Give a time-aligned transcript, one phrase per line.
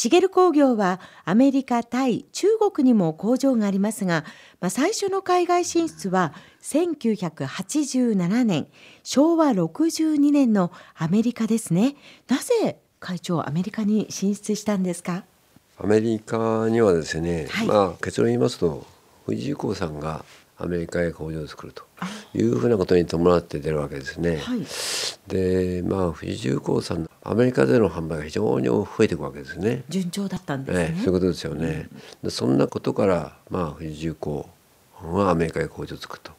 [0.00, 4.24] シゲル工業はアメリカ、タイ、中国にも工場がありますが、
[4.58, 8.68] まあ、最初の海外進出は1987年、
[9.02, 11.96] 昭和62年のアメリカですね。
[12.28, 15.24] なぜ会長アメリカに進出したんですか？
[15.76, 18.86] アメリカにはですね、はい、まあ結論言いますと
[19.26, 20.24] 富士重工さんが
[20.56, 21.84] アメリカへ工場を作ると
[22.34, 24.36] いうふうなことに伴って出るわけですね。
[24.38, 24.60] はい、
[25.26, 29.84] でまあ富士重工さんアメリカでの販売が非常に増えていくわけですね。
[29.88, 30.94] 順調だったんですね。
[30.98, 31.88] そういうことですよね。
[32.22, 34.48] うん、そんなことからまあ富士重工
[35.02, 36.32] はアメリカへ工場を作ると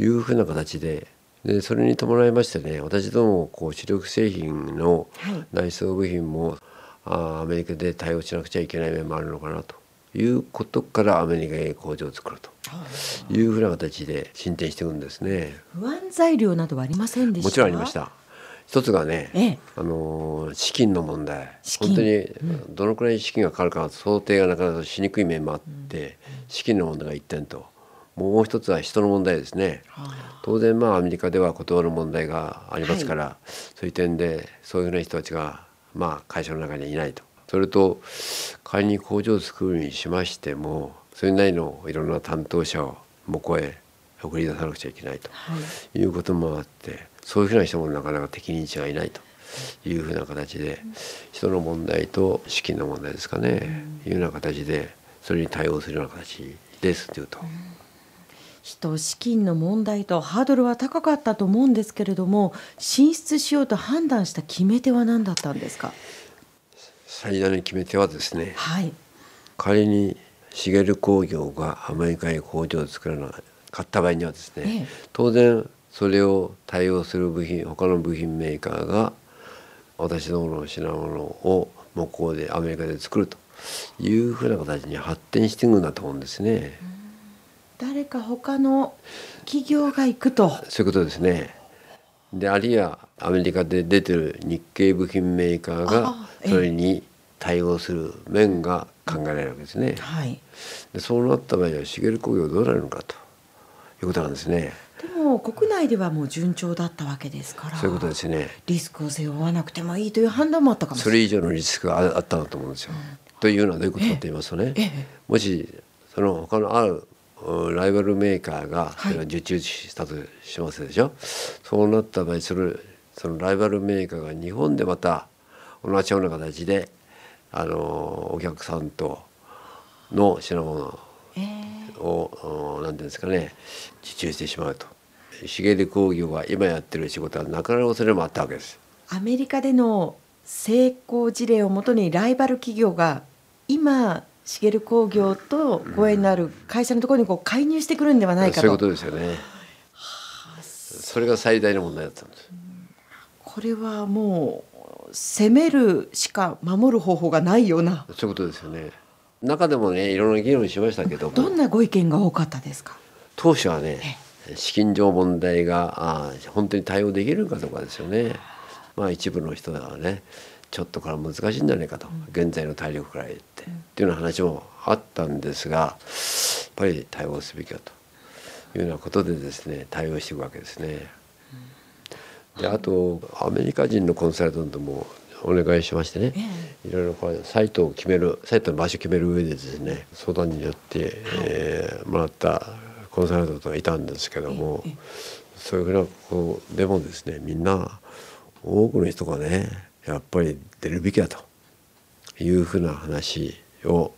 [0.00, 1.06] いうふうな形で。
[1.42, 5.08] でそれに伴いましてね私どもこう主力製品の
[5.54, 6.58] 内装部品も、はい、
[7.06, 9.74] あアメリカで対応しなくちゃいけない面もあるのかなと
[10.14, 12.50] いうことからアメリカへ工場を作ると
[13.32, 15.56] いうふうな形で進展していくんですね。
[15.78, 18.10] 不安材料などはありませんでもちろんありました。
[18.66, 21.58] 一つがね、ええ、あの資金の問題。
[21.80, 22.28] 本当に
[22.68, 26.14] どのくらい資金がかかるか想定がなかなかしにくい面もあって、うん、
[26.46, 27.66] 資金の問題が一点と
[28.14, 29.82] もう一つは人の問題ですね。
[30.42, 37.24] 当然まあアメリカでは断る問題がありますから、はい、そういう点でそういうふうな人たちがまあ会社の中にいないと。
[37.50, 38.00] それと
[38.62, 43.76] 仮に工場を作るにしましてもそれなりのいろんな担当者を向こうへ
[44.22, 45.28] 送り出さなくちゃいけないと
[45.98, 46.04] い。
[46.04, 49.20] うこともあって、そういうふうな人もなかなか適任者がいないと
[49.84, 50.80] いうふうな形で
[51.32, 57.40] 人の問題と資金の問題ですかね、いうような形でそれに対応するような形ですというと。
[58.62, 65.92] 人資金の問題とハードルは高かったと思うんですけれども進出しようと判断した決め手は何だったんですか？
[67.22, 68.90] 最大の決め手はですね、はい、
[69.58, 70.16] 仮に
[70.54, 73.28] 茂工業がアメリカへ工場を作らな
[73.70, 79.12] かった場合にはですね、ええ、当然それを対応する部品他の部品メーカーが
[79.98, 83.36] 私どもの品物を向こうでアメリカで作ると
[83.98, 86.80] いうふうな形に発展していくんだと思うんですね。
[87.76, 88.94] 誰か他の
[89.44, 90.48] 企業が行くと。
[90.70, 91.54] そういうことですね。
[92.32, 96.14] であるいはアメリカで出てる日系部品メーカーが
[96.46, 97.02] それに
[97.40, 99.96] 対応する面が考えられるわけですね。
[99.98, 100.40] はい、
[100.92, 103.16] でそうなった場合は茂工業どうなるのかと。
[104.02, 104.72] いうことなんですね。
[105.02, 107.76] でも国内ではもう順調だったわけですから。
[107.76, 108.48] そういうことですね。
[108.66, 112.92] リスクを背負わなくてもいいという判断もあったかもそれ以上のリスクがあったんだと思うんですよ。
[112.94, 114.74] うん、というのはどういうことかと言いますとね、
[115.28, 115.68] もし
[116.14, 117.06] その他のある
[117.74, 121.12] ライバルメーカーがそれが受注したとしますでしょ、はい、
[121.62, 122.74] そうなった場合それ
[123.16, 125.26] そのライバルメーカーが日本でまた
[125.82, 126.90] 同じような形で
[127.52, 129.22] あのお客さんと
[130.12, 130.98] の品物を、
[131.36, 133.52] えー、なんていうんですかね
[134.02, 134.86] 受注してしまうと
[135.46, 138.78] 茂出工業が今やってる仕事はなくなる恐れもあったわけです。
[139.08, 143.22] アメリカでの成功事例をもとにライバル企業が
[143.68, 149.36] 今茂工業とご縁のある会社のところにこう介入してくるんではないかと、そういうことですよね。
[150.62, 152.50] それが最大の問題だったんです。
[153.52, 154.62] これはも
[155.08, 158.06] う攻めるしか守る方法がないような。
[158.16, 158.92] そういうことですよね。
[159.42, 162.96] 中でもねいろんな議論しましたけどどんなご意見が多かったですか？
[163.34, 164.18] 当初はね
[164.54, 168.36] 資金上問題があ本当に対応できるかどうかですよね。
[168.94, 170.22] まあ一部の人はね
[170.70, 175.98] ちょっとから難しいんじゃないかと、現在の体力から言って、っていうような話もあったんですがやっ
[176.76, 177.90] ぱり対応すべきだと
[178.78, 181.18] いうようなことでですね対応していくわけですね。
[182.60, 185.06] であとアメリカ人のコンサルタントも
[185.42, 186.34] お願いしましてね、
[186.86, 192.74] いろいろこれサイトを決めるサイトの場所を決める上でですね相談によって、えー、もらった
[193.10, 194.84] コンサルタントがいたんですけども、
[195.56, 198.00] そういうふうなこうでもですねみんな
[198.62, 199.68] 多くの人がね
[200.06, 201.38] やっぱり出るべきだと
[202.38, 203.54] いうふうな話
[203.84, 204.12] を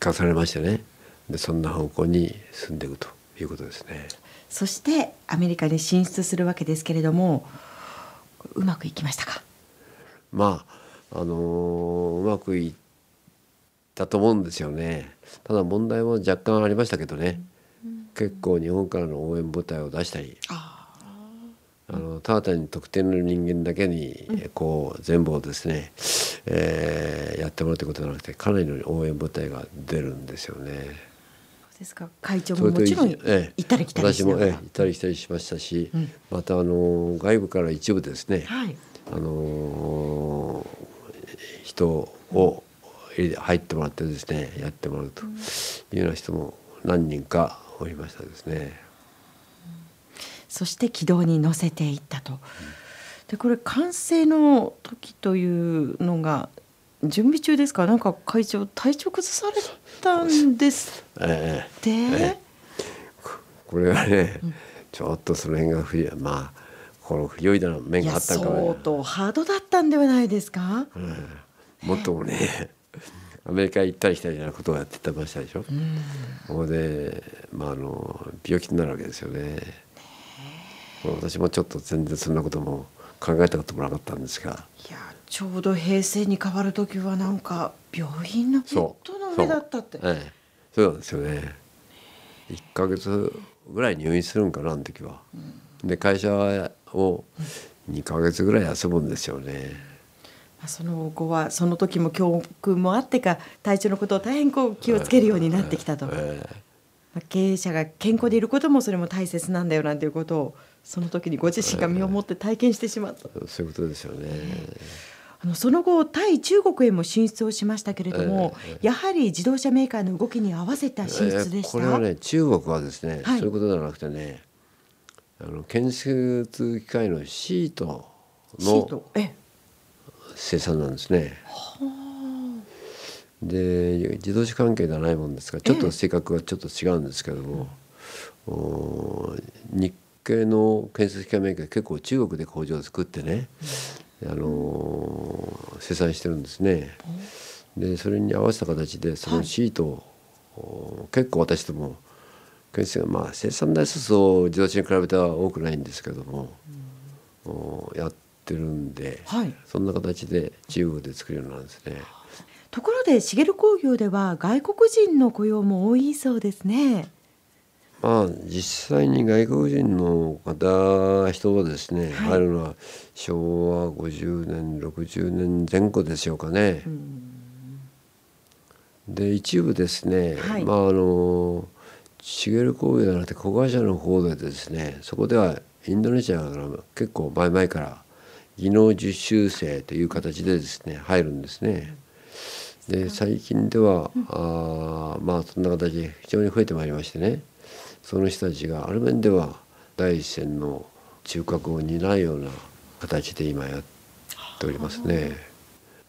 [0.00, 0.82] 課されましてね。
[1.30, 4.08] でそんな方向に進んでいくということですね。
[4.48, 7.46] そしてアメリカに進出するわけですけれども
[8.54, 9.42] うまくいきましたか？
[10.32, 10.64] ま
[11.12, 12.74] ああのー、うまくいっ
[13.94, 15.14] たと思うんですよね。
[15.44, 17.40] ただ問題も若干ありましたけどね、
[17.84, 20.36] うん、結構日本からの応援部隊を出したり。
[20.48, 20.74] あ
[21.90, 25.90] あのただ単に特定の人間だけにこう全部をですね、
[26.44, 30.90] えー、やってもらうということじゃなくてかなりの応援部隊が出るんですよね。
[31.78, 32.08] ですか？
[32.20, 38.76] 会長ももちろん行ったり来たりしながら、私も、ええ、行ったり来たりしましたし、うん、またあの外部から一部ですね、はい、
[39.12, 40.66] あの
[41.62, 42.64] 人を
[43.36, 45.26] 入ってもらってですねやってもらうとい
[45.94, 46.54] うような人も
[46.84, 48.80] 何人かおりましたですね。
[50.48, 52.38] そして軌道に乗せていったと。
[53.28, 56.48] でこれ完成の時というのが
[57.04, 57.86] 準備中ですか？
[57.86, 59.56] なんか会長体調崩され
[60.00, 62.38] たんですえって、え
[63.66, 64.40] これはね、
[64.90, 66.60] ちょっとその辺が不利まあ
[67.02, 70.86] この不良いだな面があったんかも相当ハードだったんではないですか、
[71.82, 72.70] もっともね
[73.48, 75.64] アメリカ行ったり来たりなことをやってましたでしょ？
[76.46, 77.22] そこで、
[77.52, 79.58] まあ、あの病気になるわけですよね。
[81.04, 82.86] 私もちょっと全然そんなことも
[83.20, 84.66] 考えたこともなかったんですが。
[84.88, 89.06] いやちょうど平成に変わる時はなんか病院のベッそう。
[89.06, 89.98] ドの上だったって。
[90.02, 90.32] ええ、
[90.74, 91.54] そうなんですよね。
[92.50, 93.32] 1ヶ月
[93.70, 95.20] ぐらい入院するんかなあの時は。
[95.84, 96.32] で会社
[96.92, 97.24] を
[97.90, 99.76] 2ヶ月ぐらい休むんですよね。
[100.58, 106.48] まあその後はその時も教訓もあってか体調のことを大変こう気をつけるようになってきたと、まえ。
[107.16, 110.54] あ経営者が健康でいることもそれも大切なんだよなんていうことを
[110.88, 113.28] その時にご自身が身をもって体験してしまった。
[113.28, 114.30] えそういうことですよね。
[115.38, 123.38] あのその後対中国へも進出をしましたけれども、やはり自動車メーカーの動きに合わせた進出でした、これはね中国はですね、はい。
[123.38, 124.42] そういうことじゃなくてね
[125.38, 128.08] あの建設機械のシート
[128.58, 129.02] の
[130.36, 131.36] 生産なんですね。
[133.42, 137.68] で自動車関係ではないもんですからちょっと性格がちょっと違うんですけども、
[138.46, 139.36] お
[139.70, 139.92] 日
[140.28, 143.48] 系の建設機械メーカー結構中国で工場を作ってね、
[144.26, 145.48] あの
[145.80, 146.90] 生産してるんですね。
[147.78, 150.04] でそれに合わせた形でそのシートを、
[150.56, 151.96] お結構私ども
[152.74, 156.52] 建設まあ生産台数そう自動車に比べては多くないんですけども、
[157.46, 158.14] おやっ
[158.44, 159.54] てるんで、はい。
[159.64, 162.02] そんな形で中国で作るようなんですね。
[162.70, 167.08] ところで茂工業では外国人の雇用も多いそうですね
[168.00, 172.12] まあ実際に外国人の方人はですね、はい。
[172.12, 172.74] 入るのは
[173.14, 176.82] 昭和50年60年前後でしょうかね。
[179.08, 180.64] で一部ですね、はい。
[180.64, 181.66] まああの
[182.20, 188.02] 茂工業じゃなくて子会社の方でですねそこではインドネシアから結構前々から
[188.56, 191.96] 技能実習生という形でですね入るんですね。
[192.88, 197.42] で最近では、あーまあそんな形で非常に増えてまいりましてね
[198.08, 199.56] その人たちがある面では
[199.98, 200.86] 第一線の
[201.24, 202.48] 中核を担うような
[203.00, 203.82] 形で今やっ
[204.58, 205.36] ておりますね。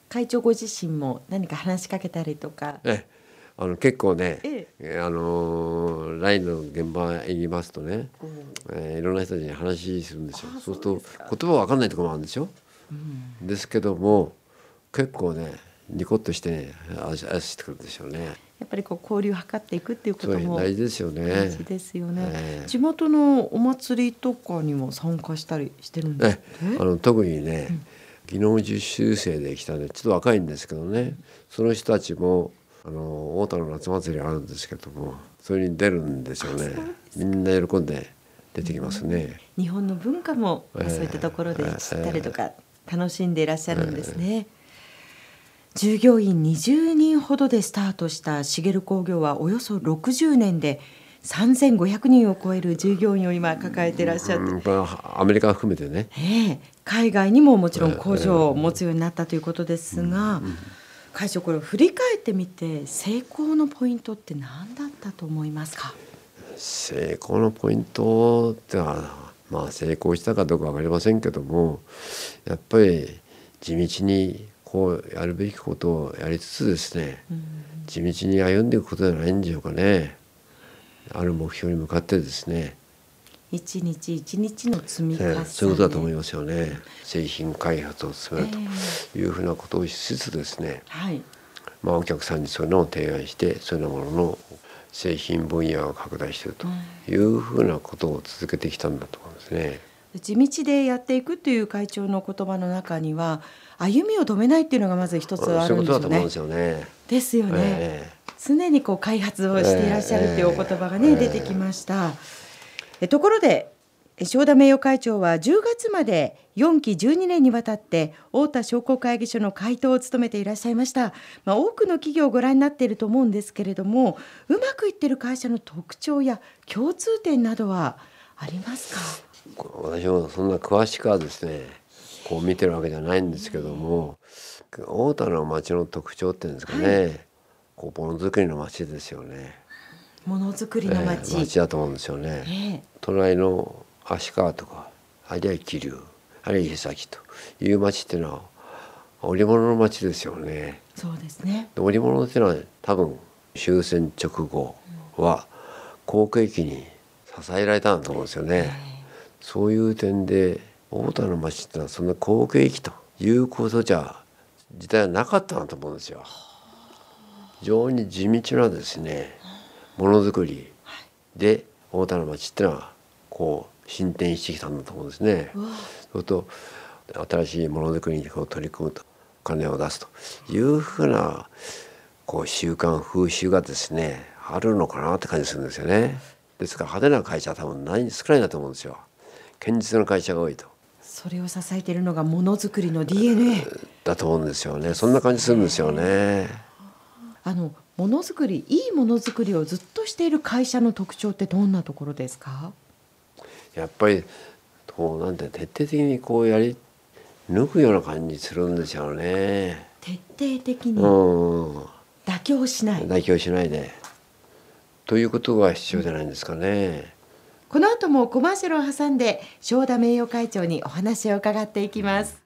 [0.07, 2.79] 会長ご自身も何か話しかけたりとか？
[2.85, 3.05] え
[3.57, 8.07] あの結構ね、ええあのーラインの現場へ行きますとね、
[8.71, 10.59] えーいろんな人たちに話するんですよあ。
[10.61, 11.01] そうすると
[11.35, 12.47] 言葉わかんないところもあるんでしょ。
[13.41, 14.31] ですけども
[14.93, 15.51] 結構ね
[15.89, 18.37] ニコッとしてねあしあしてくるんですよね。
[18.59, 21.29] やっぱりこう交流を図っていくっていうことも大事ですよね。
[21.29, 22.67] 大事ですよね、ええ。
[22.67, 27.69] 地元のお祭りとかにも参加したりしてるんですえあの特にね、
[28.27, 31.15] 技能実習生で来たねちょっと若いんですけどね
[31.49, 32.51] その人たちも
[32.85, 36.75] あの太田の夏祭りあるんですけどもそれに出るんですよね。
[37.15, 38.11] みんな喜んで
[38.53, 39.39] 出てきますね。
[39.57, 42.51] 日本の文化もええそういったところで知ったりとか
[42.91, 44.47] 楽しんでいらっしゃるんですね。
[45.75, 50.81] 従業員20人ほどでスタートした茂工業はおよそ60年で
[51.23, 54.69] 3500人を超える従業員を今抱えていらっしゃって、
[55.15, 56.09] アメリカ含めてね。
[56.17, 60.41] ええ海外にももちろん工場を持つようになったということですが、
[61.13, 65.93] 会長これを振り返ってみて成功のポイントって何だったと思いますか？
[66.55, 71.81] 成功のポイントってのはまあ成功したかどうか分かりませんけども
[72.45, 73.19] やっぱり
[73.61, 77.23] 地道にこうやるべきことをやりつつですね、
[77.87, 80.15] 地道に歩んでいくことじゃないんでしょうかね。
[81.11, 82.75] ある目標に向かってですね、
[83.51, 86.79] 一日一日の積み重ね、ええそういうことだと思いますよね。
[87.03, 88.49] 製品開発を進める
[89.11, 91.19] というふうなことをしつつですね、はい。
[91.81, 94.37] まあ、お客さんにそういうのを提案してそういうものの
[94.91, 96.67] 製品分野を拡大していると
[97.11, 99.88] いうふうなことを続けてきたんだと思うんですね。
[100.15, 103.41] 地道でやっていくっていう会長の言葉の中には
[103.77, 106.19] 歩みを止めないっていうのがまず一つあるんですよね。
[106.19, 106.87] ですよね。
[107.07, 108.11] ですよね、え
[108.43, 111.15] 常にこう開発をしていらっしゃるっていうお言葉がね、ええ。
[111.15, 112.13] 出てきました。
[113.01, 113.71] えところで
[114.19, 121.13] え正田名誉会長は10月まで4期12年にわたって太田商工会議所の会頭を務めていらっしゃいました、
[121.45, 124.17] まあ、多くの企業をご覧になっていると思うんですけれども
[124.49, 127.97] うまくいっている会社の特徴や共通点などは
[128.35, 129.28] ありますか？
[129.57, 131.67] 私もそんな詳しくはですね
[132.27, 134.17] こう見てるわけじゃないんですけども
[134.71, 137.25] 太田の町の特徴っていうんですかね、
[137.75, 139.55] こうものづくりの町ですよね。
[140.25, 142.43] ものづくりのええ街、町だと思うんですよね。
[142.47, 144.89] ええ隣の足川とか
[145.27, 146.03] あるいは桐生
[146.43, 147.19] あるいは伊勢崎と
[147.61, 148.41] いう町っていうのは
[149.21, 150.81] 織物の町ですよね。
[150.95, 151.69] そうですね。
[151.77, 153.17] 織物っていうのは多分
[153.55, 154.75] 終戦直後
[155.17, 155.47] は
[156.05, 156.85] 航空機に
[157.41, 158.88] 支えられたんだと思うんですよね。
[159.51, 160.59] そういう点で
[160.91, 164.21] 大田の町ってのはそんな航空機ということじゃ
[164.77, 166.23] 時代はなかったなと思うんですよ。
[167.59, 169.39] 非常に地道なですね
[169.97, 170.71] ものづくり
[171.35, 172.91] で大田の町ってのは
[173.31, 175.51] こう進展してきたんだと思うんですね。
[176.13, 176.47] そうと
[177.27, 179.01] 新しいものづくりにこう取り組むと
[179.43, 180.07] お金を出すと
[180.51, 181.49] いうふうな
[182.27, 186.19] こう習慣風習がですねあるのかなって感じするんですよね。
[186.59, 188.99] ですから派手な会社は多分ない少ないなと思うんですよ。
[189.59, 190.65] 堅実な会社が多いと。
[191.01, 193.65] それを支えているのがものづくりの DNA
[194.03, 194.93] だと思うんですよね。
[194.93, 196.47] そんな感じするんですよね。
[197.43, 202.71] あのものづくりいいものづくりをずっとしている会社の特徴ってどんなところですか？
[203.75, 204.23] やっぱり
[204.95, 206.77] こうなんて徹底的にこうやり
[207.51, 209.89] 抜くような感じするんですよね。
[209.99, 211.01] 徹底的に？
[211.01, 211.77] うん、
[212.25, 213.91] 妥協しない、妥協しないで。
[215.05, 217.13] ということが必要じゃないんですかね。
[217.69, 222.37] この後もコマーシャルを挟んで正田名誉会長にお話を伺っていきます。